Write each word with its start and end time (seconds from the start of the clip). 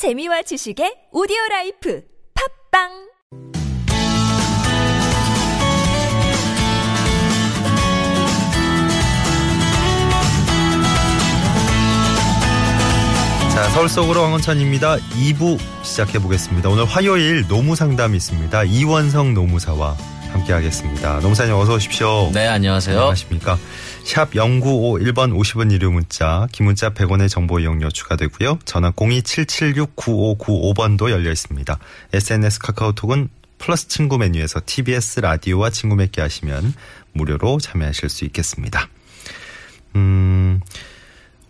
재미와 0.00 0.40
지식의 0.40 1.12
오디오 1.12 1.36
life 1.50 2.00
팟빵 2.72 2.88
자, 13.52 13.68
서울 13.74 13.90
속으로 13.90 14.22
황원찬입니다. 14.22 14.96
2부 14.96 15.58
시작해 15.82 16.18
보겠습니다. 16.18 16.70
오늘 16.70 16.86
화요일 16.86 17.46
노무 17.46 17.76
상담이 17.76 18.16
있습니다. 18.16 18.64
이원석 18.64 19.34
노무사와 19.34 19.98
함께 20.32 20.54
하겠습니다. 20.54 21.20
노무사님 21.20 21.54
어서 21.54 21.74
오십시오. 21.74 22.30
네, 22.32 22.46
안녕하세요. 22.46 22.96
안녕하십니까. 22.96 23.58
샵 24.10 24.32
0951번 24.32 25.32
50원 25.38 25.70
유료 25.70 25.92
문자, 25.92 26.48
긴 26.50 26.66
문자 26.66 26.90
100원의 26.90 27.28
정보 27.28 27.60
이용료 27.60 27.90
추가되고요. 27.90 28.58
전화 28.64 28.90
02-776-9595번도 28.90 31.10
열려 31.10 31.30
있습니다. 31.30 31.78
SNS 32.12 32.58
카카오톡은 32.58 33.28
플러스 33.58 33.86
친구 33.86 34.18
메뉴에서 34.18 34.62
TBS 34.66 35.20
라디오와 35.20 35.70
친구 35.70 35.94
맺기 35.94 36.20
하시면 36.20 36.74
무료로 37.12 37.60
참여하실 37.60 38.08
수 38.08 38.24
있겠습니다. 38.24 38.88
음, 39.94 40.60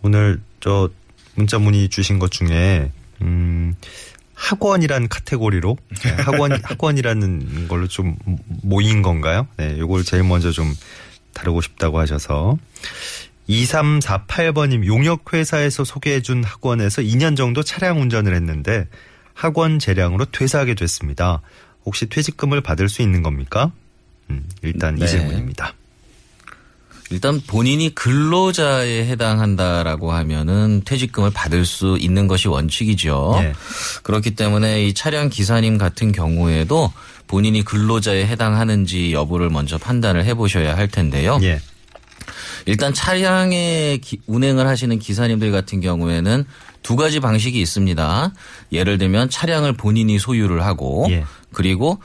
오늘 0.03 0.42
저 0.61 0.91
문자 1.37 1.59
문의 1.59 1.89
주신 1.89 2.19
것 2.19 2.31
중에 2.31 2.92
음 3.23 3.75
학원이란 4.34 5.09
카테고리로 5.09 5.79
네, 6.03 6.11
학원 6.11 6.53
학원이라는 6.62 7.69
걸로 7.69 7.89
좀 7.89 8.17
모인 8.62 9.01
건가요? 9.01 9.47
네, 9.56 9.79
요걸 9.79 10.05
제일 10.05 10.25
먼저 10.25 10.51
좀 10.51 10.75
다루고 11.33 11.61
싶다고 11.61 11.98
하셔서 11.98 12.59
2348번님 13.48 14.87
용역 14.87 15.33
회사에서 15.33 15.84
소개해 15.84 16.23
준 16.23 16.45
학원에서 16.45 17.03
2년 17.03 17.37
정도 17.37 17.62
차량 17.62 18.01
운전을 18.01 18.34
했는데 18.34 18.87
학원 19.34 19.79
재량으로 19.79 20.27
퇴사하게 20.27 20.75
됐습니다. 20.75 21.41
혹시 21.84 22.06
퇴직금을 22.06 22.61
받을 22.61 22.89
수 22.89 23.03
있는 23.03 23.23
겁니까? 23.23 23.73
음, 24.28 24.45
일단 24.62 24.95
네. 24.95 25.05
이 25.05 25.08
질문입니다. 25.08 25.75
일단 27.11 27.41
본인이 27.44 27.92
근로자에 27.94 29.05
해당한다라고 29.06 30.12
하면은 30.12 30.83
퇴직금을 30.84 31.30
받을 31.33 31.64
수 31.67 31.98
있는 32.00 32.28
것이 32.28 32.47
원칙이죠. 32.47 33.39
예. 33.42 33.52
그렇기 34.05 34.36
때문에 34.36 34.84
이 34.86 34.94
차량 34.94 35.28
기사님 35.28 35.77
같은 35.77 36.12
경우에도 36.12 36.92
본인이 37.27 37.64
근로자에 37.64 38.27
해당하는지 38.27 39.12
여부를 39.12 39.50
먼저 39.50 39.77
판단을 39.77 40.25
해 40.25 40.34
보셔야 40.34 40.77
할 40.77 40.86
텐데요. 40.89 41.39
예. 41.42 41.61
일단 42.67 42.94
차량에 42.94 43.98
기- 44.02 44.20
운행을 44.27 44.69
하시는 44.69 44.97
기사님들 44.98 45.50
같은 45.50 45.80
경우에는 45.80 46.45
두 46.83 46.95
가지 46.95 47.19
방식이 47.19 47.61
있습니다. 47.61 48.33
예를 48.72 48.98
들면 48.98 49.30
차량을 49.30 49.72
본인이 49.72 50.19
소유를 50.20 50.64
하고 50.64 51.06
예. 51.11 51.24
그리고 51.52 51.98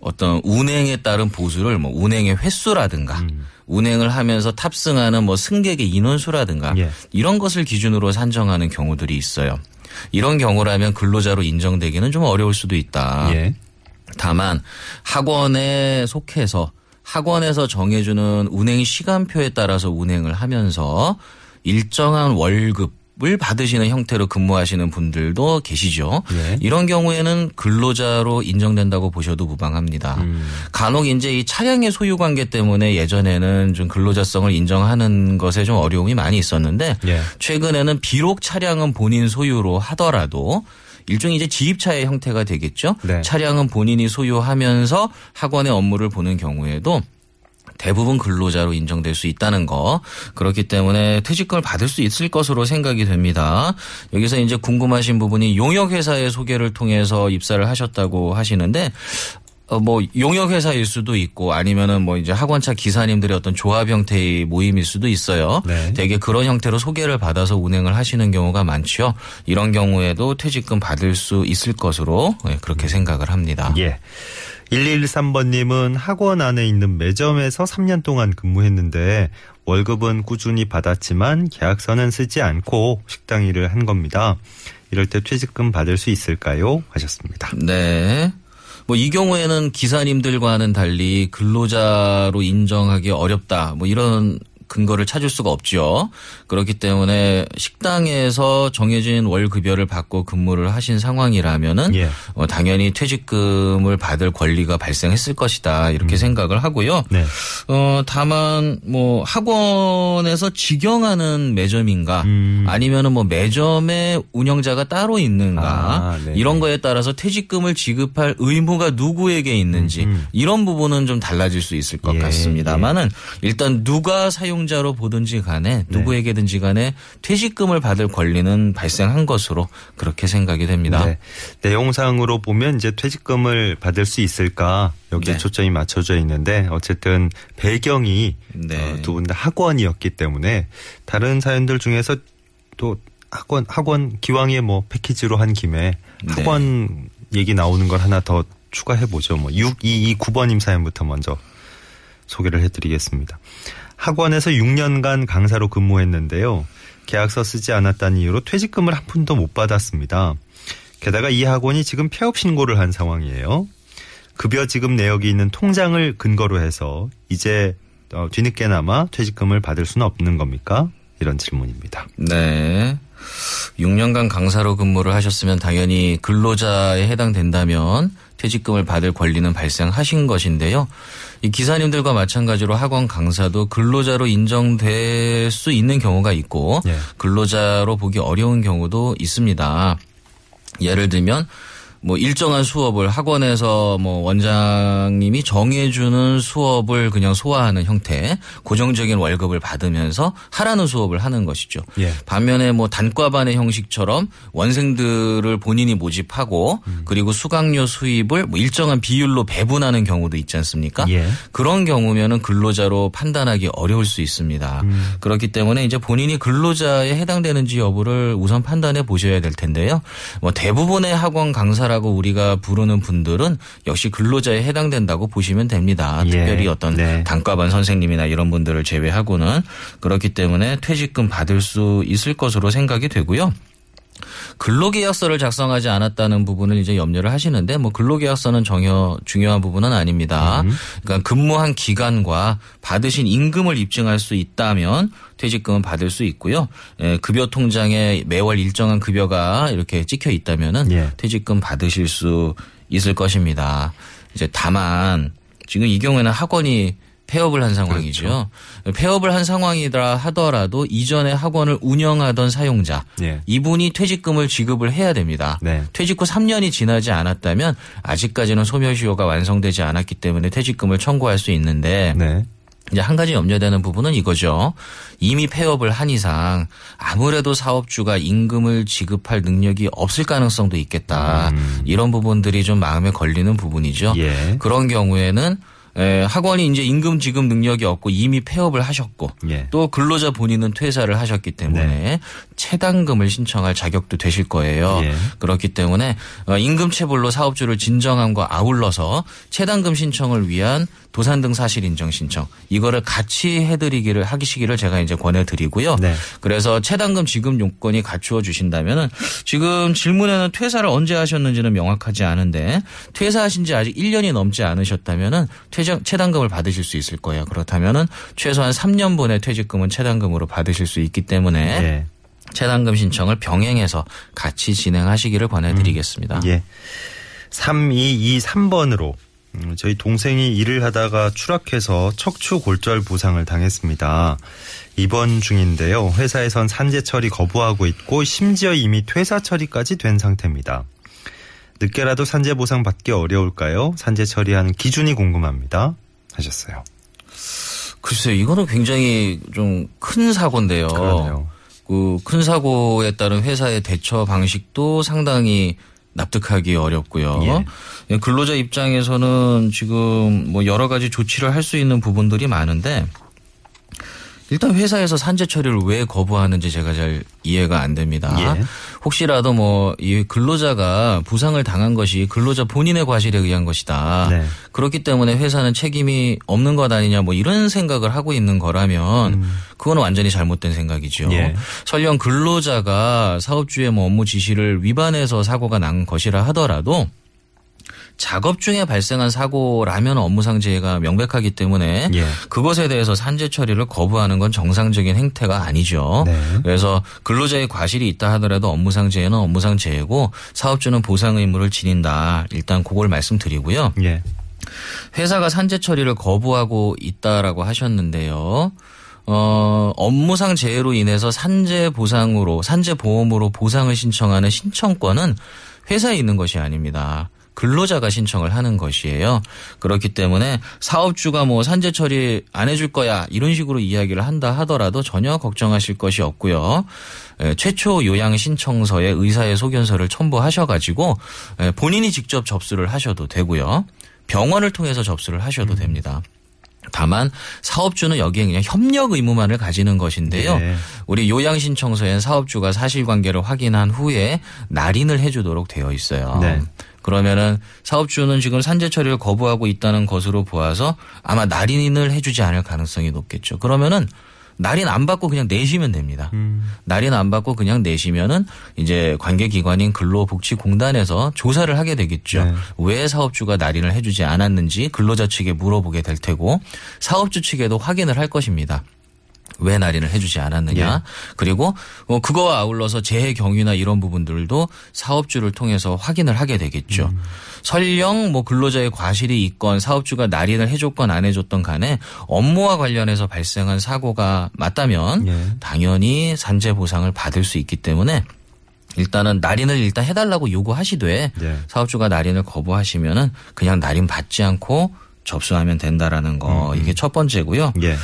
어떤 0.00 0.40
운행에 0.44 0.98
따른 0.98 1.28
보수를 1.28 1.78
뭐 1.78 1.92
운행의 1.94 2.36
횟수라든가 2.36 3.20
음. 3.20 3.46
운행을 3.66 4.08
하면서 4.08 4.50
탑승하는 4.50 5.24
뭐 5.24 5.36
승객의 5.36 5.88
인원수라든가 5.88 6.74
예. 6.78 6.90
이런 7.12 7.38
것을 7.38 7.64
기준으로 7.64 8.10
산정하는 8.10 8.68
경우들이 8.68 9.16
있어요. 9.16 9.58
이런 10.10 10.38
경우라면 10.38 10.94
근로자로 10.94 11.42
인정되기는 11.42 12.10
좀 12.10 12.24
어려울 12.24 12.54
수도 12.54 12.74
있다. 12.74 13.30
예. 13.32 13.54
다만 14.16 14.60
학원에 15.02 16.04
속해서 16.06 16.72
학원에서 17.02 17.66
정해주는 17.66 18.48
운행 18.50 18.82
시간표에 18.84 19.50
따라서 19.50 19.90
운행을 19.90 20.32
하면서 20.32 21.16
일정한 21.62 22.32
월급 22.32 22.99
을 23.22 23.36
받으시는 23.36 23.88
형태로 23.88 24.28
근무하시는 24.28 24.90
분들도 24.90 25.60
계시죠. 25.60 26.22
예. 26.32 26.58
이런 26.60 26.86
경우에는 26.86 27.50
근로자로 27.54 28.42
인정된다고 28.42 29.10
보셔도 29.10 29.44
무방합니다. 29.44 30.14
음. 30.20 30.42
간혹 30.72 31.06
이제 31.06 31.38
이 31.38 31.44
차량의 31.44 31.92
소유 31.92 32.16
관계 32.16 32.46
때문에 32.46 32.94
예전에는 32.94 33.74
좀 33.74 33.88
근로자성을 33.88 34.50
인정하는 34.52 35.36
것에 35.36 35.64
좀 35.64 35.76
어려움이 35.76 36.14
많이 36.14 36.38
있었는데 36.38 36.96
예. 37.06 37.20
최근에는 37.38 38.00
비록 38.00 38.40
차량은 38.40 38.94
본인 38.94 39.28
소유로 39.28 39.78
하더라도 39.78 40.64
일종의 41.06 41.36
이제 41.36 41.46
지입차의 41.46 42.06
형태가 42.06 42.44
되겠죠. 42.44 42.96
네. 43.02 43.20
차량은 43.22 43.68
본인이 43.68 44.08
소유하면서 44.08 45.10
학원의 45.34 45.72
업무를 45.72 46.08
보는 46.08 46.36
경우에도 46.36 47.02
대부분 47.80 48.18
근로자로 48.18 48.74
인정될 48.74 49.14
수 49.14 49.26
있다는 49.26 49.64
거. 49.64 50.02
그렇기 50.34 50.64
때문에 50.64 51.20
퇴직금을 51.22 51.62
받을 51.62 51.88
수 51.88 52.02
있을 52.02 52.28
것으로 52.28 52.66
생각이 52.66 53.06
됩니다. 53.06 53.74
여기서 54.12 54.38
이제 54.38 54.56
궁금하신 54.56 55.18
부분이 55.18 55.56
용역회사의 55.56 56.30
소개를 56.30 56.74
통해서 56.74 57.30
입사를 57.30 57.66
하셨다고 57.66 58.34
하시는데 58.34 58.84
어, 58.86 59.49
뭐 59.78 60.02
용역 60.18 60.50
회사일 60.50 60.84
수도 60.84 61.14
있고 61.16 61.52
아니면은 61.52 62.02
뭐 62.02 62.16
이제 62.16 62.32
학원차 62.32 62.74
기사님들의 62.74 63.36
어떤 63.36 63.54
조합 63.54 63.88
형태의 63.88 64.44
모임일 64.44 64.84
수도 64.84 65.06
있어요. 65.06 65.62
네. 65.66 65.92
되게 65.94 66.18
그런 66.18 66.44
형태로 66.44 66.78
소개를 66.78 67.18
받아서 67.18 67.56
운행을 67.56 67.94
하시는 67.94 68.30
경우가 68.30 68.64
많죠. 68.64 69.14
이런 69.46 69.72
경우에도 69.72 70.36
퇴직금 70.36 70.80
받을 70.80 71.14
수 71.14 71.44
있을 71.46 71.72
것으로 71.72 72.36
네, 72.44 72.58
그렇게 72.60 72.88
생각을 72.88 73.30
합니다. 73.30 73.72
예. 73.78 73.98
113번님은 74.70 75.96
학원 75.96 76.40
안에 76.40 76.66
있는 76.66 76.96
매점에서 76.96 77.64
3년 77.64 78.02
동안 78.04 78.32
근무했는데 78.32 79.30
월급은 79.64 80.22
꾸준히 80.22 80.64
받았지만 80.64 81.48
계약서는 81.48 82.10
쓰지 82.10 82.40
않고 82.40 83.02
식당 83.06 83.44
일을 83.46 83.72
한 83.72 83.84
겁니다. 83.84 84.36
이럴 84.90 85.06
때 85.06 85.20
퇴직금 85.20 85.70
받을 85.72 85.96
수 85.96 86.10
있을까요? 86.10 86.82
하셨습니다. 86.90 87.50
네. 87.56 88.32
뭐 88.90 88.96
이 88.96 89.08
경우에는 89.08 89.70
기사님들과는 89.70 90.72
달리 90.72 91.28
근로자로 91.30 92.42
인정하기 92.42 93.12
어렵다. 93.12 93.74
뭐 93.76 93.86
이런 93.86 94.40
근거를 94.70 95.04
찾을 95.04 95.28
수가 95.28 95.50
없죠. 95.50 96.10
그렇기 96.46 96.74
때문에 96.74 97.44
식당에서 97.56 98.70
정해진 98.70 99.26
월 99.26 99.48
급여를 99.48 99.84
받고 99.84 100.24
근무를 100.24 100.72
하신 100.72 101.00
상황이라면은 101.00 101.94
예. 101.96 102.08
어, 102.34 102.46
당연히 102.46 102.92
퇴직금을 102.92 103.96
받을 103.96 104.30
권리가 104.30 104.76
발생했을 104.76 105.34
것이다 105.34 105.90
이렇게 105.90 106.16
생각을 106.16 106.62
하고요. 106.62 107.02
네. 107.10 107.24
어 107.66 108.02
다만 108.06 108.78
뭐 108.84 109.24
학원에서 109.24 110.50
직영하는 110.50 111.54
매점인가 111.54 112.22
음. 112.22 112.64
아니면은 112.68 113.12
뭐 113.12 113.24
매점의 113.24 114.22
운영자가 114.32 114.84
따로 114.84 115.18
있는가 115.18 115.62
아, 115.62 116.18
네. 116.24 116.32
이런 116.36 116.60
거에 116.60 116.76
따라서 116.76 117.12
퇴직금을 117.12 117.74
지급할 117.74 118.36
의무가 118.38 118.90
누구에게 118.90 119.58
있는지 119.58 120.06
이런 120.32 120.64
부분은 120.64 121.06
좀 121.06 121.18
달라질 121.18 121.60
수 121.60 121.74
있을 121.74 121.98
것 121.98 122.12
음, 122.12 122.16
예, 122.16 122.20
같습니다만은 122.20 123.10
일단 123.42 123.82
누가 123.82 124.30
사용 124.30 124.59
자로 124.66 124.94
보든지 124.94 125.42
간에 125.42 125.84
누구에게든지 125.88 126.60
간에 126.60 126.94
퇴직금을 127.22 127.80
받을 127.80 128.08
권리는 128.08 128.72
발생한 128.72 129.26
것으로 129.26 129.68
그렇게 129.96 130.26
생각이 130.26 130.66
됩니다. 130.66 131.04
네. 131.04 131.18
내용상으로 131.62 132.40
보면 132.40 132.76
이제 132.76 132.90
퇴직금을 132.90 133.76
받을 133.76 134.06
수 134.06 134.20
있을까 134.20 134.92
여기에 135.12 135.34
네. 135.34 135.38
초점이 135.38 135.70
맞춰져 135.70 136.16
있는데 136.18 136.66
어쨌든 136.70 137.30
배경이 137.56 138.36
네. 138.54 139.02
두분 139.02 139.24
다 139.24 139.34
학원이었기 139.34 140.10
때문에 140.10 140.68
다른 141.04 141.40
사연들 141.40 141.78
중에서 141.78 142.16
또 142.76 142.96
학원 143.30 143.64
학원 143.68 144.18
기왕에 144.20 144.60
뭐 144.60 144.84
패키지로 144.88 145.36
한 145.36 145.52
김에 145.52 145.92
네. 146.24 146.32
학원 146.34 147.08
얘기 147.34 147.54
나오는 147.54 147.86
걸 147.88 148.00
하나 148.00 148.20
더 148.20 148.44
추가해 148.70 149.06
보죠. 149.06 149.36
뭐 149.36 149.50
6229번님 149.50 150.60
사연부터 150.60 151.04
먼저 151.04 151.36
소개를 152.26 152.62
해드리겠습니다. 152.62 153.38
학원에서 154.00 154.50
6년간 154.52 155.26
강사로 155.26 155.68
근무했는데요. 155.68 156.66
계약서 157.04 157.44
쓰지 157.44 157.72
않았다는 157.72 158.16
이유로 158.18 158.40
퇴직금을 158.40 158.94
한 158.94 159.04
푼도 159.04 159.36
못 159.36 159.52
받았습니다. 159.52 160.34
게다가 161.00 161.28
이 161.28 161.44
학원이 161.44 161.84
지금 161.84 162.08
폐업 162.08 162.38
신고를 162.38 162.78
한 162.78 162.92
상황이에요. 162.92 163.68
급여 164.36 164.64
지급 164.64 164.92
내역이 164.92 165.28
있는 165.28 165.50
통장을 165.50 166.16
근거로 166.16 166.62
해서 166.62 167.10
이제 167.28 167.76
어, 168.14 168.28
뒤늦게나마 168.32 169.06
퇴직금을 169.10 169.60
받을 169.60 169.84
수는 169.84 170.06
없는 170.06 170.38
겁니까? 170.38 170.90
이런 171.20 171.36
질문입니다. 171.36 172.06
네. 172.16 172.98
6년간 173.78 174.28
강사로 174.28 174.76
근무를 174.76 175.14
하셨으면 175.14 175.58
당연히 175.58 176.18
근로자에 176.20 177.08
해당된다면 177.08 178.10
퇴직금을 178.36 178.84
받을 178.84 179.12
권리는 179.12 179.52
발생하신 179.52 180.26
것인데요. 180.26 180.88
이 181.42 181.50
기사님들과 181.50 182.12
마찬가지로 182.12 182.74
학원 182.74 183.06
강사도 183.06 183.66
근로자로 183.66 184.26
인정될 184.26 185.50
수 185.50 185.72
있는 185.72 185.98
경우가 185.98 186.32
있고 186.32 186.80
예. 186.86 186.96
근로자로 187.18 187.96
보기 187.96 188.18
어려운 188.18 188.62
경우도 188.62 189.16
있습니다. 189.18 189.98
예를 190.80 191.08
들면 191.08 191.46
뭐 192.02 192.16
일정한 192.16 192.64
수업을 192.64 193.08
학원에서 193.08 193.98
뭐 193.98 194.20
원장님이 194.20 195.42
정해주는 195.42 196.40
수업을 196.40 197.10
그냥 197.10 197.34
소화하는 197.34 197.84
형태 197.84 198.38
고정적인 198.62 199.18
월급을 199.18 199.60
받으면서 199.60 200.32
하라는 200.50 200.86
수업을 200.86 201.18
하는 201.18 201.44
것이죠. 201.44 201.80
예. 201.98 202.12
반면에 202.24 202.72
뭐 202.72 202.88
단과반의 202.88 203.54
형식처럼 203.54 204.28
원생들을 204.52 205.58
본인이 205.58 205.94
모집하고 205.94 206.80
음. 206.86 207.02
그리고 207.04 207.32
수강료 207.32 207.84
수입을 207.84 208.46
뭐 208.46 208.58
일정한 208.58 209.00
비율로 209.00 209.44
배분하는 209.44 210.04
경우도 210.04 210.38
있지 210.38 210.56
않습니까? 210.56 211.04
예. 211.10 211.28
그런 211.52 211.84
경우면은 211.84 212.40
근로자로 212.40 213.10
판단하기 213.10 213.70
어려울 213.74 214.06
수 214.06 214.22
있습니다. 214.22 214.80
음. 214.84 215.14
그렇기 215.20 215.48
때문에 215.52 215.84
이제 215.84 215.98
본인이 215.98 216.38
근로자에 216.38 217.14
해당되는지 217.16 217.78
여부를 217.78 218.34
우선 218.38 218.62
판단해 218.62 219.02
보셔야 219.02 219.40
될 219.40 219.52
텐데요. 219.52 220.00
뭐 220.40 220.50
대부분의 220.50 221.14
학원 221.14 221.52
강사 221.52 221.89
라고 221.90 222.12
우리가 222.12 222.54
부르는 222.56 223.00
분들은 223.00 223.58
역시 223.88 224.10
근로자에 224.10 224.62
해당된다고 224.62 225.26
보시면 225.26 225.66
됩니다. 225.66 226.22
예. 226.26 226.30
특별히 226.30 226.68
어떤 226.68 226.94
네. 226.94 227.24
단과반 227.24 227.68
선생님이나 227.68 228.26
이런 228.26 228.48
분들을 228.48 228.84
제외하고는 228.84 229.60
그렇기 229.98 230.28
때문에 230.34 230.76
퇴직금 230.80 231.28
받을 231.28 231.60
수 231.60 232.04
있을 232.06 232.34
것으로 232.34 232.70
생각이 232.70 233.08
되고요. 233.08 233.52
근로계약서를 234.58 235.38
작성하지 235.38 235.88
않았다는 235.88 236.44
부분을 236.44 236.76
이제 236.76 236.96
염려를 236.96 237.30
하시는데 237.30 237.76
뭐 237.76 237.90
근로계약서는 237.90 238.64
전혀 238.64 239.16
중요한 239.24 239.60
부분은 239.60 239.92
아닙니다. 239.92 240.62
그러니까 241.02 241.28
근무한 241.28 241.74
기간과 241.74 242.58
받으신 242.80 243.26
임금을 243.26 243.78
입증할 243.78 244.18
수 244.18 244.34
있다면 244.34 245.10
퇴직금은 245.36 245.82
받을 245.82 246.10
수 246.10 246.24
있고요. 246.24 246.68
예, 247.00 247.16
급여 247.18 247.46
통장에 247.46 248.24
매월 248.26 248.58
일정한 248.58 249.00
급여가 249.00 249.70
이렇게 249.70 250.04
찍혀 250.04 250.30
있다면은 250.30 250.92
예. 250.92 251.10
퇴직금 251.16 251.60
받으실 251.60 252.08
수 252.08 252.54
있을 252.90 253.14
것입니다. 253.14 253.92
이제 254.34 254.48
다만 254.52 255.32
지금 255.66 255.86
이 255.86 255.98
경우에는 255.98 256.30
학원이 256.30 256.96
폐업을 257.30 257.62
한 257.62 257.74
상황이죠. 257.74 258.50
폐업을 258.94 259.32
한 259.32 259.44
상황이라 259.44 260.16
하더라도 260.16 260.84
이전에 260.90 261.30
학원을 261.32 261.78
운영하던 261.80 262.50
사용자 262.50 263.04
예. 263.22 263.40
이분이 263.46 263.90
퇴직금을 263.90 264.48
지급을 264.48 264.92
해야 264.92 265.12
됩니다. 265.12 265.58
네. 265.62 265.84
퇴직 265.92 266.20
후 266.20 266.24
3년이 266.24 266.72
지나지 266.72 267.12
않았다면 267.12 267.76
아직까지는 268.02 268.64
소멸시효가 268.64 269.26
완성되지 269.26 269.82
않았기 269.82 270.16
때문에 270.16 270.50
퇴직금을 270.50 270.98
청구할 270.98 271.38
수 271.38 271.52
있는데 271.52 272.14
네. 272.16 272.44
이제 272.90 273.00
한 273.00 273.14
가지 273.14 273.32
염려되는 273.32 273.82
부분은 273.82 274.14
이거죠. 274.14 274.72
이미 275.20 275.46
폐업을 275.46 275.92
한 275.92 276.10
이상 276.10 276.66
아무래도 276.98 277.54
사업주가 277.54 278.16
임금을 278.16 278.86
지급할 278.86 279.42
능력이 279.42 279.90
없을 279.92 280.24
가능성도 280.24 280.76
있겠다. 280.76 281.52
이런 281.84 282.10
부분들이 282.10 282.64
좀 282.64 282.80
마음에 282.80 283.12
걸리는 283.12 283.56
부분이죠. 283.56 284.12
음. 284.12 284.18
예. 284.18 284.56
그런 284.58 284.88
경우에는 284.88 285.58
에, 285.96 286.22
학원이 286.22 286.66
이제 286.68 286.82
임금 286.82 287.18
지급 287.18 287.46
능력이 287.46 287.84
없고 287.84 288.10
이미 288.10 288.40
폐업을 288.40 288.80
하셨고 288.80 289.30
예. 289.48 289.66
또 289.70 289.88
근로자 289.88 290.30
본인은 290.30 290.72
퇴사를 290.74 291.18
하셨기 291.18 291.52
때문에 291.52 292.20
체당금을 292.56 293.28
신청할 293.28 293.74
자격도 293.74 294.16
되실 294.16 294.48
거예요. 294.48 295.00
예. 295.02 295.14
그렇기 295.38 295.68
때문에 295.68 296.16
어, 296.46 296.58
임금 296.58 296.90
체불로 296.90 297.30
사업주를 297.30 297.78
진정함과 297.78 298.48
아울러서 298.54 299.24
체당금 299.50 299.94
신청을 299.94 300.48
위한 300.48 300.86
도산 301.12 301.40
등 301.40 301.54
사실 301.54 301.84
인정 301.84 302.10
신청 302.10 302.46
이거를 302.68 303.00
같이 303.02 303.60
해드리기를 303.60 304.22
하시기를 304.22 304.76
제가 304.76 305.00
이제 305.00 305.14
권해드리고요. 305.14 305.96
네. 305.96 306.14
그래서 306.40 306.80
체당금 306.80 307.26
지급 307.26 307.58
요건이 307.58 308.02
갖추어 308.02 308.42
주신다면은 308.42 309.08
지금 309.44 309.94
질문에는 309.94 310.50
퇴사를 310.52 310.88
언제 310.88 311.14
하셨는지는 311.14 311.72
명확하지 311.72 312.24
않은데 312.24 312.80
퇴사하신 313.12 313.64
지 313.64 313.74
아직 313.74 313.96
1년이 313.96 314.32
넘지 314.32 314.62
않으셨다면은 314.62 315.46
퇴장 315.70 316.02
체당금을 316.04 316.48
받으실 316.48 316.84
수 316.84 316.96
있을 316.96 317.18
거예요. 317.18 317.44
그렇다면은 317.46 318.06
최소한 318.36 318.70
3년분의 318.70 319.42
퇴직금은 319.42 319.88
체당금으로 319.88 320.46
받으실 320.46 320.86
수 320.86 321.00
있기 321.00 321.22
때문에 321.22 321.60
예. 321.60 322.06
체당금 322.52 322.96
신청을 322.96 323.36
병행해서 323.36 324.04
같이 324.34 324.74
진행하시기를 324.74 325.48
권해드리겠습니다. 325.48 326.42
예. 326.46 326.62
3223번으로 327.50 329.14
음, 329.14 329.29
저희 329.76 329.96
동생이 329.96 330.56
일을 330.56 330.82
하다가 330.84 331.32
추락해서 331.34 332.12
척추 332.16 332.60
골절 332.60 333.00
부상을 333.00 333.42
당했습니다. 333.44 334.38
입원 334.96 335.40
중인데요. 335.40 336.10
회사에선 336.16 336.68
산재 336.68 337.02
처리 337.02 337.28
거부하고 337.28 337.86
있고 337.86 338.22
심지어 338.24 338.72
이미 338.74 339.04
퇴사 339.04 339.40
처리까지 339.40 339.96
된 339.96 340.18
상태입니다. 340.18 340.84
늦게라도 341.80 342.24
산재 342.24 342.54
보상 342.54 342.82
받기 342.82 343.10
어려울까요? 343.12 343.94
산재 343.96 344.24
처리하는 344.24 344.72
기준이 344.72 345.14
궁금합니다. 345.14 345.94
하셨어요. 346.34 346.84
글쎄요, 348.02 348.34
이거는 348.34 348.66
굉장히 348.66 349.40
좀 349.54 349.88
큰 349.98 350.32
사고인데요. 350.32 350.88
그러네요. 350.88 351.48
그 351.86 352.18
큰 352.24 352.42
사고에 352.42 353.16
따른 353.16 353.42
회사의 353.42 353.80
대처 353.82 354.24
방식도 354.24 355.02
상당히 355.02 355.76
납득하기 356.12 356.74
어렵고요. 356.76 357.40
예, 358.10 358.18
근로자 358.18 358.54
입장에서는 358.54 359.70
지금 359.72 360.46
뭐 360.52 360.66
여러 360.66 360.88
가지 360.88 361.10
조치를 361.10 361.54
할 361.54 361.62
수 361.62 361.76
있는 361.76 362.00
부분들이 362.00 362.46
많은데 362.46 363.06
일단 364.50 364.74
회사에서 364.74 365.16
산재 365.16 365.46
처리를 365.46 365.78
왜 365.84 366.04
거부하는지 366.04 366.70
제가 366.70 366.92
잘 366.92 367.22
이해가 367.44 367.80
안 367.80 367.94
됩니다. 367.94 368.36
예. 368.56 368.62
혹시라도 369.04 369.52
뭐 369.52 369.80
이 369.98 370.24
근로자가 370.26 371.22
부상을 371.24 371.62
당한 371.64 371.94
것이 371.94 372.26
근로자 372.28 372.64
본인의 372.64 373.06
과실에 373.06 373.38
의한 373.38 373.64
것이다. 373.64 374.28
네. 374.30 374.44
그렇기 374.72 375.04
때문에 375.04 375.36
회사는 375.36 375.74
책임이 375.74 376.38
없는 376.46 376.76
것 376.76 376.90
아니냐 376.90 377.22
뭐 377.22 377.34
이런 377.34 377.68
생각을 377.68 378.14
하고 378.14 378.32
있는 378.32 378.58
거라면 378.58 379.42
그건 379.76 379.98
완전히 379.98 380.30
잘못된 380.30 380.72
생각이죠. 380.72 381.26
음. 381.26 381.32
예. 381.32 381.54
설령 381.84 382.18
근로자가 382.18 383.38
사업주의 383.40 383.90
뭐 383.90 384.06
업무 384.06 384.24
지시를 384.24 384.82
위반해서 384.82 385.42
사고가 385.42 385.78
난 385.78 386.06
것이라 386.06 386.42
하더라도 386.48 387.06
작업 388.20 388.60
중에 388.60 388.84
발생한 388.84 389.30
사고라면 389.30 390.18
업무상 390.18 390.60
재해가 390.60 391.00
명백하기 391.00 391.52
때문에 391.52 392.10
예. 392.12 392.26
그것에 392.50 392.86
대해서 392.86 393.14
산재 393.14 393.48
처리를 393.48 393.86
거부하는 393.86 394.38
건 394.38 394.52
정상적인 394.52 395.16
행태가 395.16 395.62
아니죠. 395.64 396.24
네. 396.26 396.38
그래서 396.62 397.02
근로자의 397.22 397.66
과실이 397.66 398.06
있다 398.10 398.30
하더라도 398.34 398.68
업무상 398.68 399.08
재해는 399.08 399.38
업무상 399.38 399.78
재해고 399.78 400.32
사업주는 400.52 401.00
보상 401.00 401.38
의무를 401.38 401.70
지닌다. 401.70 402.44
일단 402.50 402.84
그걸 402.84 403.08
말씀드리고요. 403.08 403.94
예. 404.02 404.22
회사가 405.16 405.48
산재 405.48 405.78
처리를 405.78 406.14
거부하고 406.14 406.96
있다라고 407.00 407.64
하셨는데요. 407.64 408.70
어, 409.26 409.92
업무상 409.96 410.56
재해로 410.56 410.92
인해서 410.92 411.30
산재 411.30 411.90
보상으로, 411.90 412.60
산재 412.60 412.94
보험으로 412.94 413.48
보상을 413.48 413.96
신청하는 413.96 414.50
신청권은 414.50 415.36
회사에 415.90 416.16
있는 416.16 416.36
것이 416.36 416.58
아닙니다. 416.58 417.30
근로자가 417.54 418.10
신청을 418.10 418.54
하는 418.54 418.76
것이에요. 418.76 419.42
그렇기 419.78 420.10
때문에 420.10 420.60
사업주가 420.80 421.44
뭐 421.44 421.62
산재 421.62 421.92
처리 421.92 422.42
안 422.52 422.68
해줄 422.68 422.88
거야 422.88 423.26
이런 423.30 423.54
식으로 423.54 423.80
이야기를 423.80 424.24
한다 424.26 424.52
하더라도 424.58 425.02
전혀 425.02 425.36
걱정하실 425.36 425.98
것이 425.98 426.22
없고요. 426.22 426.84
에, 427.40 427.54
최초 427.54 428.04
요양 428.04 428.36
신청서에 428.36 429.08
의사의 429.08 429.56
소견서를 429.56 430.08
첨부하셔가지고 430.08 431.18
에, 431.60 431.70
본인이 431.72 432.10
직접 432.10 432.46
접수를 432.46 432.86
하셔도 432.86 433.26
되고요. 433.26 433.84
병원을 434.26 434.70
통해서 434.70 435.02
접수를 435.02 435.42
하셔도 435.44 435.74
됩니다. 435.74 436.22
다만 436.92 437.30
사업주는 437.62 438.16
여기에 438.16 438.46
그냥 438.46 438.62
협력 438.64 439.12
의무만을 439.12 439.58
가지는 439.58 439.98
것인데요. 439.98 440.58
네. 440.58 440.76
우리 441.06 441.28
요양 441.28 441.58
신청서엔 441.58 442.20
사업주가 442.20 442.72
사실관계를 442.72 443.42
확인한 443.42 443.90
후에 443.90 444.40
날인을 444.68 445.20
해주도록 445.20 445.68
되어 445.68 445.92
있어요. 445.92 446.38
네. 446.40 446.60
그러면은 447.02 447.58
사업주는 447.82 448.40
지금 448.40 448.60
산재 448.60 448.90
처리를 448.90 449.18
거부하고 449.18 449.66
있다는 449.66 450.06
것으로 450.06 450.44
보아서 450.44 450.96
아마 451.22 451.46
날인을 451.46 452.10
해주지 452.12 452.42
않을 452.42 452.62
가능성이 452.62 453.10
높겠죠. 453.10 453.58
그러면은 453.58 454.06
날인 454.60 454.88
안 454.88 455.06
받고 455.06 455.28
그냥 455.28 455.46
내시면 455.48 455.90
됩니다. 455.90 456.30
날인 456.84 457.14
안 457.14 457.30
받고 457.30 457.54
그냥 457.54 457.82
내시면은 457.82 458.44
이제 458.76 459.16
관계기관인 459.18 459.94
근로복지공단에서 459.94 461.32
조사를 461.34 461.78
하게 461.78 461.94
되겠죠. 461.94 462.44
네. 462.44 462.54
왜 462.76 463.08
사업주가 463.08 463.56
날인을 463.56 463.92
해주지 463.94 464.22
않았는지 464.24 464.90
근로자 464.90 465.26
측에 465.26 465.54
물어보게 465.54 466.02
될 466.02 466.18
테고 466.18 466.60
사업주 467.00 467.40
측에도 467.40 467.78
확인을 467.78 468.18
할 468.18 468.28
것입니다. 468.28 468.84
왜 469.60 469.78
날인을 469.78 470.10
해주지 470.10 470.40
않았느냐. 470.40 471.02
예. 471.04 471.10
그리고 471.36 471.74
어, 472.06 472.20
그거와 472.20 472.58
아울러서 472.58 473.02
재해 473.02 473.34
경위나 473.34 473.74
이런 473.74 474.00
부분들도 474.00 474.68
사업주를 474.92 475.52
통해서 475.52 475.96
확인을 475.96 476.34
하게 476.34 476.58
되겠죠. 476.58 477.10
설령 477.62 478.32
뭐 478.32 478.42
근로자의 478.42 478.90
과실이 478.90 479.44
있건 479.44 479.80
사업주가 479.80 480.26
날인을 480.26 480.68
해줬건 480.68 481.10
안 481.10 481.24
해줬던 481.24 481.62
간에 481.62 481.98
업무와 482.26 482.76
관련해서 482.76 483.26
발생한 483.26 483.80
사고가 483.80 484.50
맞다면 484.54 485.26
예. 485.28 485.46
당연히 485.60 486.36
산재 486.36 486.72
보상을 486.72 487.10
받을 487.12 487.44
수 487.44 487.58
있기 487.58 487.76
때문에 487.76 488.24
일단은 488.96 489.40
날인을 489.40 489.78
일단 489.78 490.04
해달라고 490.04 490.50
요구하시되 490.50 491.32
예. 491.40 491.58
사업주가 491.68 492.08
날인을 492.08 492.42
거부하시면은 492.42 493.32
그냥 493.54 493.78
날인 493.80 494.06
받지 494.06 494.42
않고 494.42 494.92
접수하면 495.24 495.78
된다라는 495.78 496.38
거 496.38 496.74
이게 496.76 496.92
첫 496.94 497.12
번째고요. 497.12 497.74
예. 497.82 497.96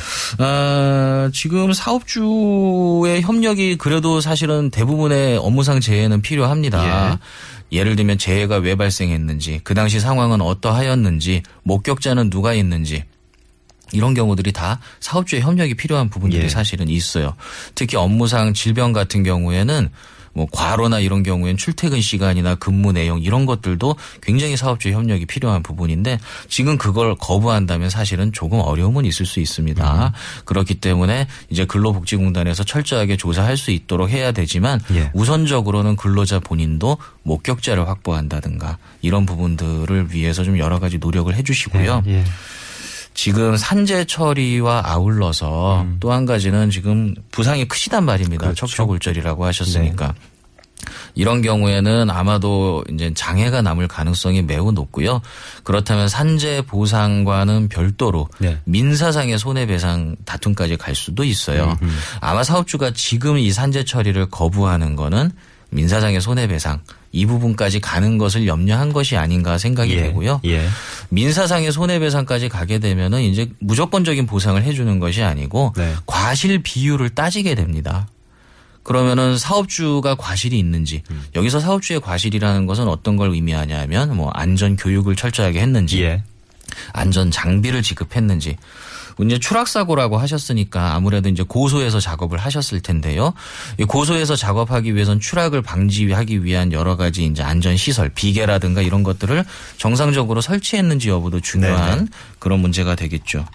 어, 0.43 1.29
지금 1.33 1.73
사업주의 1.73 3.21
협력이 3.21 3.77
그래도 3.77 4.21
사실은 4.21 4.69
대부분의 4.69 5.37
업무상 5.37 5.79
재해는 5.79 6.21
필요합니다. 6.21 7.19
예. 7.71 7.83
를 7.83 7.97
들면 7.97 8.17
재해가 8.17 8.57
왜 8.57 8.75
발생했는지, 8.75 9.59
그 9.63 9.73
당시 9.73 9.99
상황은 9.99 10.39
어떠하였는지, 10.39 11.43
목격자는 11.63 12.29
누가 12.29 12.53
있는지, 12.53 13.03
이런 13.91 14.13
경우들이 14.13 14.53
다 14.53 14.79
사업주의 14.99 15.41
협력이 15.41 15.75
필요한 15.75 16.09
부분들이 16.09 16.45
예. 16.45 16.49
사실은 16.49 16.87
있어요. 16.87 17.35
특히 17.75 17.97
업무상 17.97 18.53
질병 18.53 18.93
같은 18.93 19.23
경우에는 19.23 19.89
뭐 20.37 20.45
과로나 20.51 20.99
이런 20.99 21.23
경우에는 21.23 21.57
출퇴근 21.57 21.99
시간이나 21.99 22.53
근무 22.53 22.91
내용 22.91 23.19
이런 23.19 23.47
것들도 23.47 23.95
굉장히 24.21 24.55
사업주의 24.55 24.93
협력이 24.93 25.25
필요한 25.25 25.63
부분인데 25.63 26.19
지금 26.47 26.77
그걸 26.77 27.15
거부한다면 27.15 27.89
사실은 27.89 28.31
조금 28.31 28.59
어려움은 28.59 29.05
있을 29.05 29.25
수 29.25 29.39
있습니다. 29.39 30.13
그렇기 30.45 30.75
때문에 30.75 31.27
이제 31.49 31.65
근로복지공단에서 31.65 32.63
철저하게 32.65 33.17
조사할 33.17 33.57
수 33.57 33.71
있도록 33.71 34.11
해야 34.11 34.31
되지만 34.31 34.79
예. 34.91 35.09
우선적으로는 35.15 35.95
근로자 35.95 36.39
본인도 36.39 36.97
목격자를 37.23 37.87
확보한다든가 37.87 38.77
이런 39.01 39.25
부분들을 39.25 40.13
위해서 40.13 40.43
좀 40.43 40.59
여러 40.59 40.79
가지 40.79 40.99
노력을 40.99 41.33
해 41.33 41.41
주시고요. 41.41 42.03
예. 42.05 42.23
지금 43.17 43.57
산재 43.57 44.05
처리와 44.05 44.83
아울러서 44.85 45.87
또한 45.99 46.27
가지는 46.27 46.69
지금 46.69 47.15
부상이 47.31 47.67
크시단 47.67 48.05
말입니다. 48.05 48.45
음. 48.45 48.53
그렇죠. 48.53 48.67
척추골절이라고 48.67 49.43
하셨으니까. 49.43 50.13
이런 51.15 51.41
경우에는 51.41 52.11
아마도 52.11 52.83
이제 52.93 53.11
장애가 53.15 53.63
남을 53.63 53.87
가능성이 53.87 54.43
매우 54.43 54.71
높고요. 54.71 55.21
그렇다면 55.63 56.07
산재 56.07 56.61
보상과는 56.67 57.69
별도로 57.69 58.29
네. 58.37 58.59
민사상의 58.65 59.39
손해배상 59.39 60.17
다툼까지 60.23 60.77
갈 60.77 60.93
수도 60.93 61.23
있어요. 61.23 61.75
아마 62.21 62.43
사업주가 62.43 62.91
지금 62.93 63.39
이 63.39 63.51
산재 63.51 63.83
처리를 63.83 64.29
거부하는 64.29 64.95
거는 64.95 65.31
민사상의 65.69 66.21
손해배상 66.21 66.81
이 67.11 67.25
부분까지 67.25 67.79
가는 67.79 68.17
것을 68.17 68.47
염려한 68.47 68.93
것이 68.93 69.17
아닌가 69.17 69.57
생각이 69.57 69.93
예. 69.93 70.03
되고요. 70.03 70.41
예. 70.45 70.67
민사상의 71.09 71.71
손해배상까지 71.71 72.49
가게 72.49 72.79
되면은 72.79 73.21
이제 73.21 73.49
무조건적인 73.59 74.25
보상을 74.25 74.61
해주는 74.61 74.99
것이 74.99 75.23
아니고 75.23 75.73
네. 75.75 75.93
과실 76.05 76.61
비율을 76.61 77.09
따지게 77.09 77.55
됩니다. 77.55 78.07
그러면은 78.83 79.37
사업주가 79.37 80.15
과실이 80.15 80.57
있는지 80.57 81.03
음. 81.11 81.21
여기서 81.35 81.59
사업주의 81.59 81.99
과실이라는 81.99 82.65
것은 82.65 82.87
어떤 82.87 83.17
걸 83.17 83.31
의미하냐면 83.33 84.15
뭐 84.15 84.29
안전 84.29 84.77
교육을 84.77 85.17
철저하게 85.17 85.59
했는지 85.59 86.03
예. 86.03 86.23
안전 86.93 87.31
장비를 87.31 87.81
지급했는지 87.81 88.55
이제 89.23 89.39
추락 89.39 89.67
사고라고 89.67 90.17
하셨으니까 90.17 90.93
아무래도 90.95 91.29
이제 91.29 91.43
고소해서 91.43 91.99
작업을 91.99 92.37
하셨을 92.37 92.81
텐데요. 92.81 93.33
이 93.79 93.83
고소해서 93.83 94.35
작업하기 94.35 94.95
위해선 94.95 95.19
추락을 95.19 95.61
방지하기 95.61 96.43
위한 96.43 96.71
여러 96.71 96.95
가지 96.95 97.25
이제 97.25 97.43
안전 97.43 97.77
시설, 97.77 98.09
비계라든가 98.09 98.81
이런 98.81 99.03
것들을 99.03 99.43
정상적으로 99.77 100.41
설치했는지 100.41 101.09
여부도 101.09 101.39
중요한 101.39 101.97
네네. 101.97 102.09
그런 102.39 102.59
문제가 102.59 102.95
되겠죠. 102.95 103.45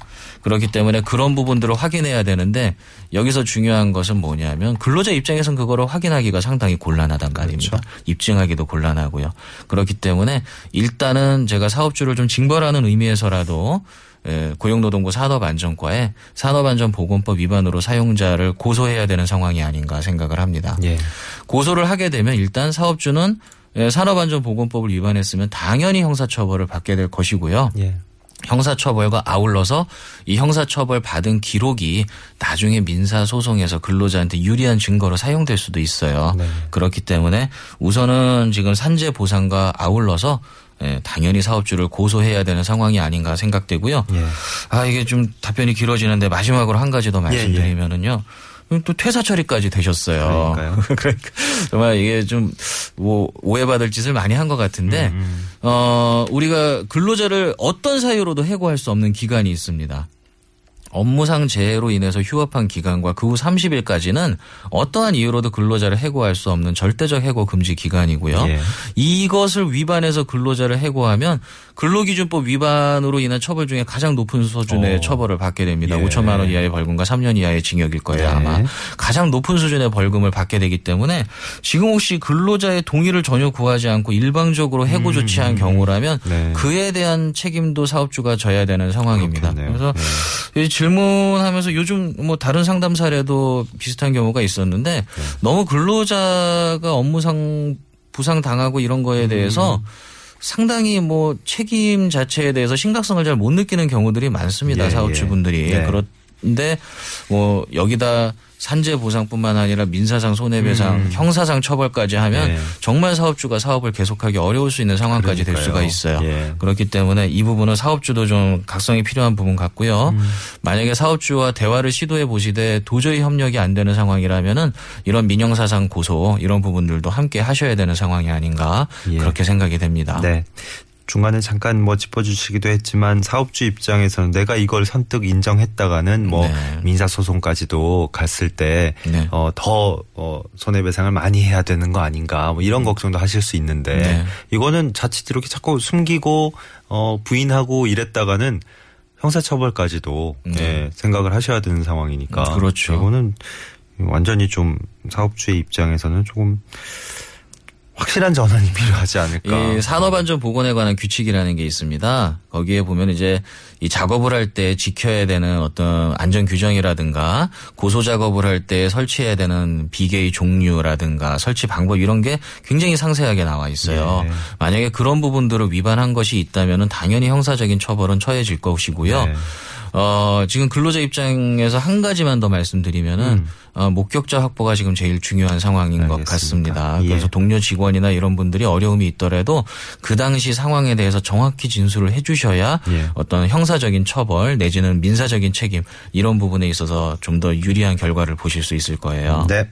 그렇기 0.42 0.72
때문에 0.72 1.00
그런 1.02 1.34
부분들을 1.34 1.74
확인해야 1.74 2.22
되는데 2.24 2.74
여기서 3.12 3.44
중요한 3.44 3.92
것은 3.92 4.16
뭐냐면 4.16 4.76
근로자 4.76 5.12
입장에서는 5.12 5.56
그거를 5.56 5.86
확인하기가 5.86 6.40
상당히 6.40 6.76
곤란하단 6.76 7.32
말입니다. 7.32 7.80
입증하기도 8.06 8.66
곤란하고요. 8.66 9.30
그렇기 9.68 9.94
때문에 9.94 10.42
일단은 10.72 11.46
제가 11.46 11.68
사업주를 11.68 12.16
좀 12.16 12.28
징벌하는 12.28 12.84
의미에서라도 12.84 13.82
예, 13.82 14.11
고용노동부 14.58 15.10
산업안전과에 15.10 16.14
산업안전보건법 16.34 17.38
위반으로 17.38 17.80
사용자를 17.80 18.52
고소해야 18.52 19.06
되는 19.06 19.26
상황이 19.26 19.62
아닌가 19.62 20.00
생각을 20.00 20.38
합니다. 20.38 20.76
예. 20.84 20.96
고소를 21.46 21.88
하게 21.90 22.08
되면 22.08 22.34
일단 22.34 22.72
사업주는 22.72 23.38
예, 23.76 23.90
산업안전보건법을 23.90 24.90
위반했으면 24.90 25.48
당연히 25.50 26.02
형사처벌을 26.02 26.66
받게 26.66 26.94
될 26.94 27.08
것이고요. 27.08 27.70
예. 27.78 27.96
형사처벌과 28.44 29.22
아울러서 29.24 29.86
이 30.26 30.36
형사처벌 30.36 31.00
받은 31.00 31.40
기록이 31.40 32.06
나중에 32.38 32.80
민사소송에서 32.80 33.78
근로자한테 33.78 34.42
유리한 34.42 34.78
증거로 34.78 35.16
사용될 35.16 35.58
수도 35.58 35.80
있어요. 35.80 36.34
네. 36.36 36.46
그렇기 36.70 37.02
때문에 37.02 37.50
우선은 37.78 38.50
지금 38.52 38.74
산재 38.74 39.12
보상과 39.12 39.74
아울러서 39.76 40.40
예, 40.82 41.00
당연히 41.02 41.40
사업주를 41.42 41.88
고소해야 41.88 42.42
되는 42.42 42.62
상황이 42.64 42.98
아닌가 43.00 43.36
생각되고요. 43.36 44.06
예. 44.14 44.24
아 44.70 44.84
이게 44.86 45.04
좀 45.04 45.26
답변이 45.40 45.74
길어지는데 45.74 46.28
마지막으로 46.28 46.78
한 46.78 46.90
가지 46.90 47.10
더 47.12 47.20
말씀드리면은요. 47.20 48.22
또 48.86 48.94
퇴사 48.94 49.22
처리까지 49.22 49.68
되셨어요. 49.68 50.54
그러니까요. 50.56 50.82
그러니까 50.96 51.30
정말 51.70 51.96
이게 51.98 52.24
좀 52.24 52.52
뭐 52.96 53.30
오해받을 53.42 53.90
짓을 53.90 54.12
많이 54.12 54.34
한 54.34 54.48
것 54.48 54.56
같은데 54.56 55.08
음, 55.12 55.48
어 55.62 56.24
우리가 56.30 56.84
근로자를 56.88 57.54
어떤 57.58 58.00
사유로도 58.00 58.44
해고할 58.44 58.78
수 58.78 58.90
없는 58.90 59.12
기간이 59.12 59.50
있습니다. 59.50 60.08
업무상 60.92 61.48
재해로 61.48 61.90
인해서 61.90 62.20
휴업한 62.22 62.68
기간과 62.68 63.14
그 63.14 63.32
후 63.32 63.34
30일까지는 63.34 64.36
어떠한 64.70 65.14
이유로도 65.14 65.50
근로자를 65.50 65.96
해고할 65.96 66.34
수 66.34 66.50
없는 66.50 66.74
절대적 66.74 67.22
해고 67.22 67.46
금지 67.46 67.74
기간이고요. 67.74 68.44
예. 68.48 68.60
이것을 68.94 69.72
위반해서 69.72 70.24
근로자를 70.24 70.78
해고하면 70.78 71.40
근로기준법 71.74 72.46
위반으로 72.46 73.20
인한 73.20 73.40
처벌 73.40 73.66
중에 73.66 73.82
가장 73.84 74.14
높은 74.14 74.44
수준의 74.44 74.96
어. 74.96 75.00
처벌을 75.00 75.38
받게 75.38 75.64
됩니다. 75.64 75.98
예. 75.98 76.04
5천만 76.04 76.38
원 76.38 76.50
이하의 76.50 76.68
벌금과 76.70 77.04
3년 77.04 77.36
이하의 77.38 77.62
징역일 77.62 78.00
거예요, 78.00 78.28
네. 78.28 78.30
아마. 78.34 78.62
가장 78.98 79.30
높은 79.30 79.56
수준의 79.56 79.90
벌금을 79.90 80.30
받게 80.30 80.58
되기 80.58 80.78
때문에 80.78 81.24
지금 81.62 81.88
혹시 81.88 82.18
근로자의 82.18 82.82
동의를 82.82 83.22
전혀 83.22 83.48
구하지 83.50 83.88
않고 83.88 84.12
일방적으로 84.12 84.86
해고 84.86 85.12
조치한 85.12 85.54
경우라면 85.56 86.20
네. 86.24 86.52
그에 86.54 86.92
대한 86.92 87.32
책임도 87.32 87.86
사업주가 87.86 88.36
져야 88.36 88.66
되는 88.66 88.92
상황입니다. 88.92 89.54
그렇겠네요. 89.54 89.68
그래서 89.72 89.92
네. 90.54 90.68
이 90.82 90.88
질문하면서 90.88 91.74
요즘 91.74 92.14
뭐 92.18 92.36
다른 92.36 92.64
상담 92.64 92.94
사례도 92.94 93.66
비슷한 93.78 94.12
경우가 94.12 94.42
있었는데 94.42 95.00
네. 95.00 95.22
너무 95.40 95.64
근로자가 95.64 96.92
업무상 96.92 97.76
부상 98.10 98.42
당하고 98.42 98.80
이런 98.80 99.02
거에 99.02 99.28
대해서 99.28 99.76
음. 99.76 99.82
상당히 100.40 100.98
뭐 101.00 101.36
책임 101.44 102.10
자체에 102.10 102.52
대해서 102.52 102.74
심각성을 102.74 103.22
잘 103.24 103.36
못 103.36 103.52
느끼는 103.52 103.86
경우들이 103.86 104.28
많습니다. 104.28 104.86
예, 104.86 104.90
사업주분들이. 104.90 105.70
예. 105.70 105.78
네. 105.78 105.86
그런데 105.86 106.78
뭐 107.28 107.64
여기다 107.72 108.32
산재 108.62 108.94
보상뿐만 108.94 109.56
아니라 109.56 109.84
민사상 109.86 110.36
손해배상, 110.36 111.08
형사상 111.10 111.60
처벌까지 111.60 112.14
하면 112.14 112.42
음. 112.44 112.54
네. 112.54 112.58
정말 112.78 113.16
사업주가 113.16 113.58
사업을 113.58 113.90
계속하기 113.90 114.38
어려울 114.38 114.70
수 114.70 114.82
있는 114.82 114.96
상황까지 114.96 115.42
될 115.42 115.56
수가 115.56 115.80
그러니까요. 115.80 115.84
있어요. 115.88 116.20
예. 116.22 116.54
그렇기 116.58 116.84
때문에 116.84 117.26
이 117.26 117.42
부분은 117.42 117.74
사업주도 117.74 118.26
좀 118.26 118.62
각성이 118.64 119.02
필요한 119.02 119.34
부분 119.34 119.56
같고요. 119.56 120.10
음. 120.10 120.30
만약에 120.60 120.94
사업주와 120.94 121.50
대화를 121.50 121.90
시도해 121.90 122.26
보시되 122.26 122.82
도저히 122.84 123.20
협력이 123.20 123.58
안 123.58 123.74
되는 123.74 123.96
상황이라면은 123.96 124.72
이런 125.06 125.26
민영사상 125.26 125.88
고소 125.88 126.38
이런 126.40 126.62
부분들도 126.62 127.10
함께 127.10 127.40
하셔야 127.40 127.74
되는 127.74 127.96
상황이 127.96 128.30
아닌가 128.30 128.86
예. 129.10 129.16
그렇게 129.16 129.42
생각이 129.42 129.78
됩니다. 129.78 130.20
네. 130.22 130.44
중간에 131.12 131.40
잠깐 131.40 131.82
뭐 131.82 131.96
짚어주시기도 131.96 132.70
했지만 132.70 133.20
사업주 133.20 133.64
입장에서는 133.64 134.30
내가 134.30 134.56
이걸 134.56 134.86
선뜻 134.86 135.24
인정했다가는 135.24 136.26
뭐 136.26 136.48
네. 136.48 136.54
민사 136.82 137.06
소송까지도 137.06 138.08
갔을 138.12 138.48
때 138.48 138.94
네. 139.04 139.28
어, 139.30 139.50
더 139.54 140.02
어, 140.14 140.40
손해배상을 140.56 141.10
많이 141.10 141.44
해야 141.44 141.60
되는 141.60 141.92
거 141.92 142.00
아닌가 142.00 142.54
뭐 142.54 142.62
이런 142.62 142.82
걱정도 142.82 143.18
하실 143.18 143.42
수 143.42 143.56
있는데 143.56 143.92
음. 143.92 144.00
네. 144.00 144.24
이거는 144.52 144.94
자칫 144.94 145.28
이렇게 145.28 145.48
자꾸 145.48 145.78
숨기고 145.78 146.54
어, 146.88 147.20
부인하고 147.22 147.86
이랬다가는 147.88 148.60
형사처벌까지도 149.18 150.36
네. 150.46 150.62
예, 150.62 150.90
생각을 150.94 151.34
하셔야 151.34 151.60
되는 151.60 151.82
상황이니까 151.82 152.42
음, 152.42 152.54
그렇죠. 152.54 152.94
이거는 152.94 153.34
완전히 153.98 154.48
좀 154.48 154.78
사업주의 155.10 155.58
입장에서는 155.58 156.24
조금 156.24 156.62
확실한 158.02 158.34
전환이 158.34 158.72
필요하지 158.72 159.18
않을까. 159.20 159.74
이 159.74 159.82
산업안전 159.82 160.40
보건에 160.40 160.72
관한 160.72 160.96
규칙이라는 160.96 161.54
게 161.54 161.64
있습니다. 161.64 162.40
거기에 162.50 162.82
보면 162.82 163.10
이제 163.10 163.40
이 163.80 163.88
작업을 163.88 164.32
할 164.32 164.52
때 164.52 164.74
지켜야 164.74 165.24
되는 165.24 165.60
어떤 165.60 166.14
안전 166.18 166.44
규정이라든가 166.44 167.48
고소 167.76 168.02
작업을 168.02 168.44
할 168.44 168.66
때 168.66 168.88
설치해야 168.88 169.34
되는 169.36 169.88
비계의 169.90 170.32
종류라든가 170.32 171.38
설치 171.38 171.66
방법 171.66 171.98
이런 171.98 172.22
게 172.22 172.38
굉장히 172.66 172.96
상세하게 172.96 173.44
나와 173.44 173.68
있어요. 173.68 174.22
네. 174.24 174.30
만약에 174.58 174.88
그런 174.90 175.20
부분들을 175.20 175.70
위반한 175.70 176.12
것이 176.12 176.38
있다면은 176.40 176.88
당연히 176.88 177.28
형사적인 177.28 177.78
처벌은 177.78 178.18
처해질 178.20 178.60
것이고요. 178.60 179.24
네. 179.26 179.34
어, 179.92 180.44
지금 180.48 180.68
근로자 180.70 181.00
입장에서 181.00 181.76
한 181.78 182.00
가지만 182.00 182.40
더 182.40 182.48
말씀드리면은 182.48 183.44
어, 183.74 183.90
목격자 183.90 184.40
확보가 184.40 184.74
지금 184.74 184.94
제일 184.94 185.20
중요한 185.20 185.60
상황인 185.60 186.08
것 186.08 186.14
음. 186.14 186.20
알겠습니다. 186.20 186.72
같습니다. 186.80 187.04
예. 187.04 187.08
그래서 187.08 187.28
동료 187.28 187.60
직원이나 187.60 188.10
이런 188.10 188.34
분들이 188.36 188.64
어려움이 188.64 189.06
있더라도 189.08 189.64
그 190.00 190.16
당시 190.16 190.52
상황에 190.54 190.94
대해서 190.94 191.20
정확히 191.20 191.68
진술을 191.68 192.12
해주셔야 192.12 192.80
예. 192.88 193.10
어떤 193.14 193.48
형사적인 193.48 194.04
처벌 194.06 194.56
내지는 194.58 195.00
민사적인 195.02 195.52
책임 195.52 195.82
이런 196.12 196.38
부분에 196.38 196.66
있어서 196.68 197.18
좀 197.20 197.42
더 197.42 197.56
유리한 197.56 197.96
결과를 197.96 198.36
보실 198.36 198.62
수 198.62 198.76
있을 198.76 198.96
거예요. 198.96 199.46
네. 199.48 199.68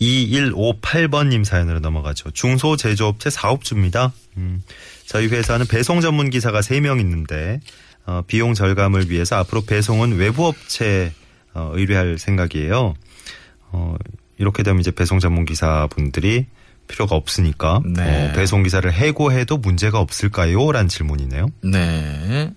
2158번님 0.00 1.44
사연으로 1.44 1.80
넘어가죠. 1.80 2.30
중소제조업체 2.30 3.30
사업주입니다. 3.30 4.12
음, 4.36 4.62
저희 5.06 5.26
회사는 5.26 5.66
배송 5.66 6.00
전문 6.00 6.30
기사가 6.30 6.60
3명 6.60 7.00
있는데 7.00 7.60
어, 8.08 8.22
비용 8.26 8.54
절감을 8.54 9.10
위해서 9.10 9.36
앞으로 9.36 9.60
배송은 9.66 10.16
외부 10.16 10.46
업체 10.46 11.12
어, 11.52 11.72
의뢰할 11.74 12.18
생각이에요. 12.18 12.94
어, 13.70 13.96
이렇게 14.38 14.62
되면 14.62 14.80
이제 14.80 14.90
배송 14.90 15.18
전문 15.18 15.44
기사분들이 15.44 16.46
필요가 16.86 17.16
없으니까 17.16 17.82
네. 17.84 18.30
어, 18.30 18.32
배송 18.32 18.62
기사를 18.62 18.90
해고해도 18.90 19.58
문제가 19.58 20.00
없을까요? 20.00 20.72
라는 20.72 20.88
질문이네요. 20.88 21.48
네. 21.64 22.50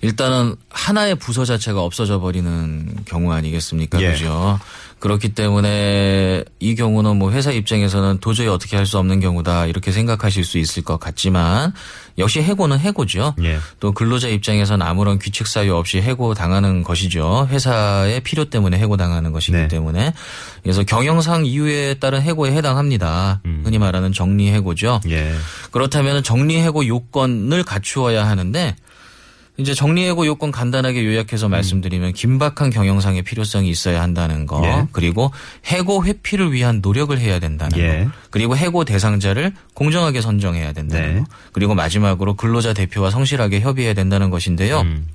일단은 0.00 0.56
하나의 0.70 1.16
부서 1.16 1.44
자체가 1.44 1.82
없어져 1.82 2.18
버리는 2.18 3.04
경우 3.04 3.30
아니겠습니까? 3.32 4.00
예. 4.00 4.12
그죠? 4.12 4.58
그렇기 4.98 5.30
때문에 5.30 6.42
이 6.58 6.74
경우는 6.74 7.16
뭐 7.16 7.30
회사 7.30 7.52
입장에서는 7.52 8.18
도저히 8.18 8.48
어떻게 8.48 8.76
할 8.76 8.88
수 8.88 8.96
없는 8.98 9.20
경우다 9.20 9.66
이렇게 9.66 9.92
생각하실 9.92 10.44
수 10.44 10.56
있을 10.56 10.82
것 10.82 10.98
같지만 10.98 11.74
역시 12.16 12.40
해고는 12.40 12.78
해고죠. 12.78 13.34
예. 13.42 13.58
또 13.80 13.92
근로자 13.92 14.28
입장에서는 14.28 14.84
아무런 14.84 15.18
규칙 15.18 15.46
사유 15.46 15.74
없이 15.74 16.00
해고 16.00 16.32
당하는 16.32 16.82
것이죠. 16.82 17.46
회사의 17.50 18.20
필요 18.20 18.46
때문에 18.46 18.78
해고 18.78 18.96
당하는 18.96 19.30
것이기 19.32 19.52
네. 19.52 19.68
때문에 19.68 20.14
그래서 20.62 20.82
경영상 20.84 21.44
이유에 21.44 21.94
따른 21.94 22.22
해고에 22.22 22.52
해당합니다. 22.52 23.42
음. 23.44 23.60
흔히 23.64 23.78
말하는 23.78 24.12
정리 24.12 24.50
해고죠. 24.52 25.00
예. 25.10 25.34
그렇다면 25.70 26.22
정리 26.22 26.56
해고 26.56 26.86
요건을 26.86 27.62
갖추어야 27.62 28.26
하는데 28.26 28.74
이제 29.58 29.74
정리해고 29.74 30.24
요건 30.26 30.52
간단하게 30.52 31.04
요약해서 31.04 31.48
말씀드리면 31.48 32.12
긴박한 32.12 32.70
경영상의 32.70 33.22
필요성이 33.22 33.68
있어야 33.68 34.00
한다는 34.00 34.46
거 34.46 34.64
예. 34.64 34.86
그리고 34.92 35.32
해고 35.66 36.04
회피를 36.04 36.52
위한 36.52 36.78
노력을 36.80 37.16
해야 37.18 37.40
된다는 37.40 37.76
예. 37.78 38.04
거 38.04 38.10
그리고 38.30 38.56
해고 38.56 38.84
대상자를 38.84 39.52
공정하게 39.74 40.20
선정해야 40.20 40.72
된다는 40.72 41.14
네. 41.14 41.20
거 41.20 41.26
그리고 41.52 41.74
마지막으로 41.74 42.34
근로자 42.34 42.72
대표와 42.72 43.10
성실하게 43.10 43.58
협의해야 43.60 43.94
된다는 43.94 44.30
것인데요. 44.30 44.82
음, 44.82 45.08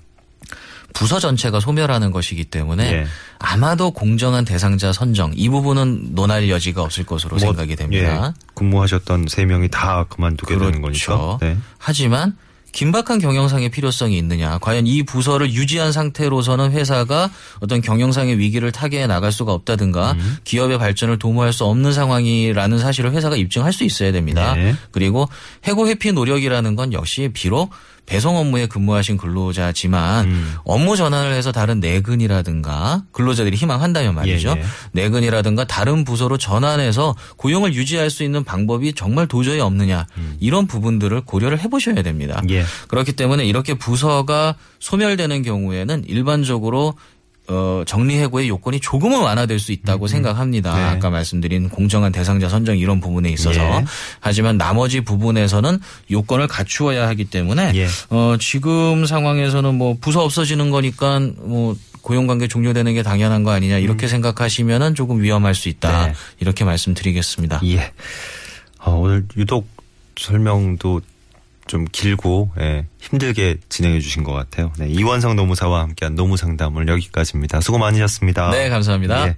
부서 0.93 1.21
전체가 1.21 1.61
소멸하는 1.61 2.11
것이기 2.11 2.43
때문에 2.43 2.91
예. 2.91 3.05
아마도 3.39 3.91
공정한 3.91 4.43
대상자 4.43 4.91
선정 4.91 5.31
이 5.35 5.47
부분은 5.47 6.15
논할 6.15 6.49
여지가 6.49 6.81
없을 6.81 7.05
것으로 7.05 7.37
뭐, 7.37 7.39
생각이 7.39 7.77
됩니다. 7.77 8.33
예, 8.35 8.43
근무하셨던 8.55 9.27
3명이 9.27 9.71
다 9.71 10.05
그만두게 10.09 10.57
되는 10.57 10.81
그렇죠. 10.81 11.17
거니까. 11.17 11.45
네. 11.45 11.57
하지만 11.77 12.35
긴박한 12.73 13.19
경영상의 13.19 13.69
필요성이 13.69 14.17
있느냐. 14.17 14.57
과연 14.57 14.85
이 14.87 15.03
부서를 15.03 15.53
유지한 15.53 15.91
상태로서는 15.91 16.71
회사가 16.71 17.29
어떤 17.59 17.81
경영상의 17.81 18.37
위기를 18.39 18.71
타개해 18.71 19.07
나갈 19.07 19.31
수가 19.31 19.53
없다든가 19.53 20.13
음. 20.13 20.37
기업의 20.43 20.79
발전을 20.79 21.19
도모할 21.19 21.53
수 21.53 21.63
없는 21.65 21.93
상황이라는 21.93 22.79
사실을 22.79 23.13
회사가 23.13 23.37
입증할 23.37 23.71
수 23.71 23.83
있어야 23.83 24.11
됩니다. 24.11 24.55
네. 24.55 24.75
그리고 24.91 25.29
해고 25.65 25.87
회피 25.87 26.11
노력이라는 26.11 26.75
건 26.75 26.91
역시 26.93 27.29
비록 27.31 27.69
배송 28.05 28.37
업무에 28.37 28.67
근무하신 28.67 29.17
근로자지만 29.17 30.25
음. 30.25 30.55
업무 30.65 30.95
전환을 30.95 31.33
해서 31.33 31.51
다른 31.51 31.79
내근이라든가 31.79 33.03
근로자들이 33.11 33.55
희망한다면 33.55 34.15
말이죠. 34.15 34.55
예, 34.57 34.61
예. 34.61 34.65
내근이라든가 34.91 35.63
다른 35.63 36.03
부서로 36.03 36.37
전환해서 36.37 37.15
고용을 37.37 37.73
유지할 37.73 38.09
수 38.09 38.23
있는 38.23 38.43
방법이 38.43 38.93
정말 38.93 39.27
도저히 39.27 39.59
없느냐 39.59 40.05
이런 40.39 40.67
부분들을 40.67 41.21
고려를 41.21 41.59
해보셔야 41.59 42.01
됩니다. 42.01 42.41
음. 42.43 42.49
예. 42.49 42.63
그렇기 42.87 43.13
때문에 43.13 43.45
이렇게 43.45 43.73
부서가 43.73 44.55
소멸되는 44.79 45.41
경우에는 45.41 46.03
일반적으로 46.05 46.95
어, 47.49 47.83
정리해고의 47.85 48.47
요건이 48.47 48.79
조금은 48.79 49.19
완화될 49.19 49.59
수 49.59 49.73
있다고 49.73 50.07
생각합니다. 50.07 50.75
네. 50.75 50.83
아까 50.83 51.09
말씀드린 51.09 51.69
공정한 51.69 52.11
대상자 52.11 52.47
선정 52.47 52.77
이런 52.77 53.01
부분에 53.01 53.29
있어서. 53.29 53.59
예. 53.61 53.85
하지만 54.21 54.57
나머지 54.57 55.01
부분에서는 55.01 55.79
요건을 56.09 56.47
갖추어야 56.47 57.07
하기 57.09 57.25
때문에 57.25 57.73
예. 57.75 57.87
어, 58.09 58.37
지금 58.39 59.05
상황에서는 59.05 59.75
뭐 59.75 59.97
부서 59.99 60.23
없어지는 60.23 60.69
거니까 60.69 61.19
뭐 61.19 61.75
고용관계 62.01 62.47
종료되는 62.47 62.93
게 62.93 63.03
당연한 63.03 63.43
거 63.43 63.51
아니냐 63.51 63.77
이렇게 63.77 64.07
생각하시면은 64.07 64.95
조금 64.95 65.21
위험할 65.21 65.53
수 65.55 65.67
있다. 65.67 66.05
음. 66.05 66.07
네. 66.07 66.13
이렇게 66.39 66.63
말씀드리겠습니다. 66.63 67.61
예. 67.65 67.91
어, 68.79 68.91
오늘 68.91 69.25
유독 69.35 69.67
설명도 70.17 71.01
좀 71.67 71.85
길고 71.91 72.51
예, 72.59 72.85
힘들게 72.99 73.57
진행해 73.69 73.99
주신 73.99 74.23
것 74.23 74.33
같아요. 74.33 74.71
네, 74.77 74.87
이원성 74.87 75.35
노무사와 75.35 75.81
함께한 75.81 76.15
노무 76.15 76.37
상담을 76.37 76.87
여기까지입니다. 76.87 77.61
수고 77.61 77.77
많으셨습니다. 77.77 78.51
네, 78.51 78.69
감사합니다. 78.69 79.27
예. 79.27 79.35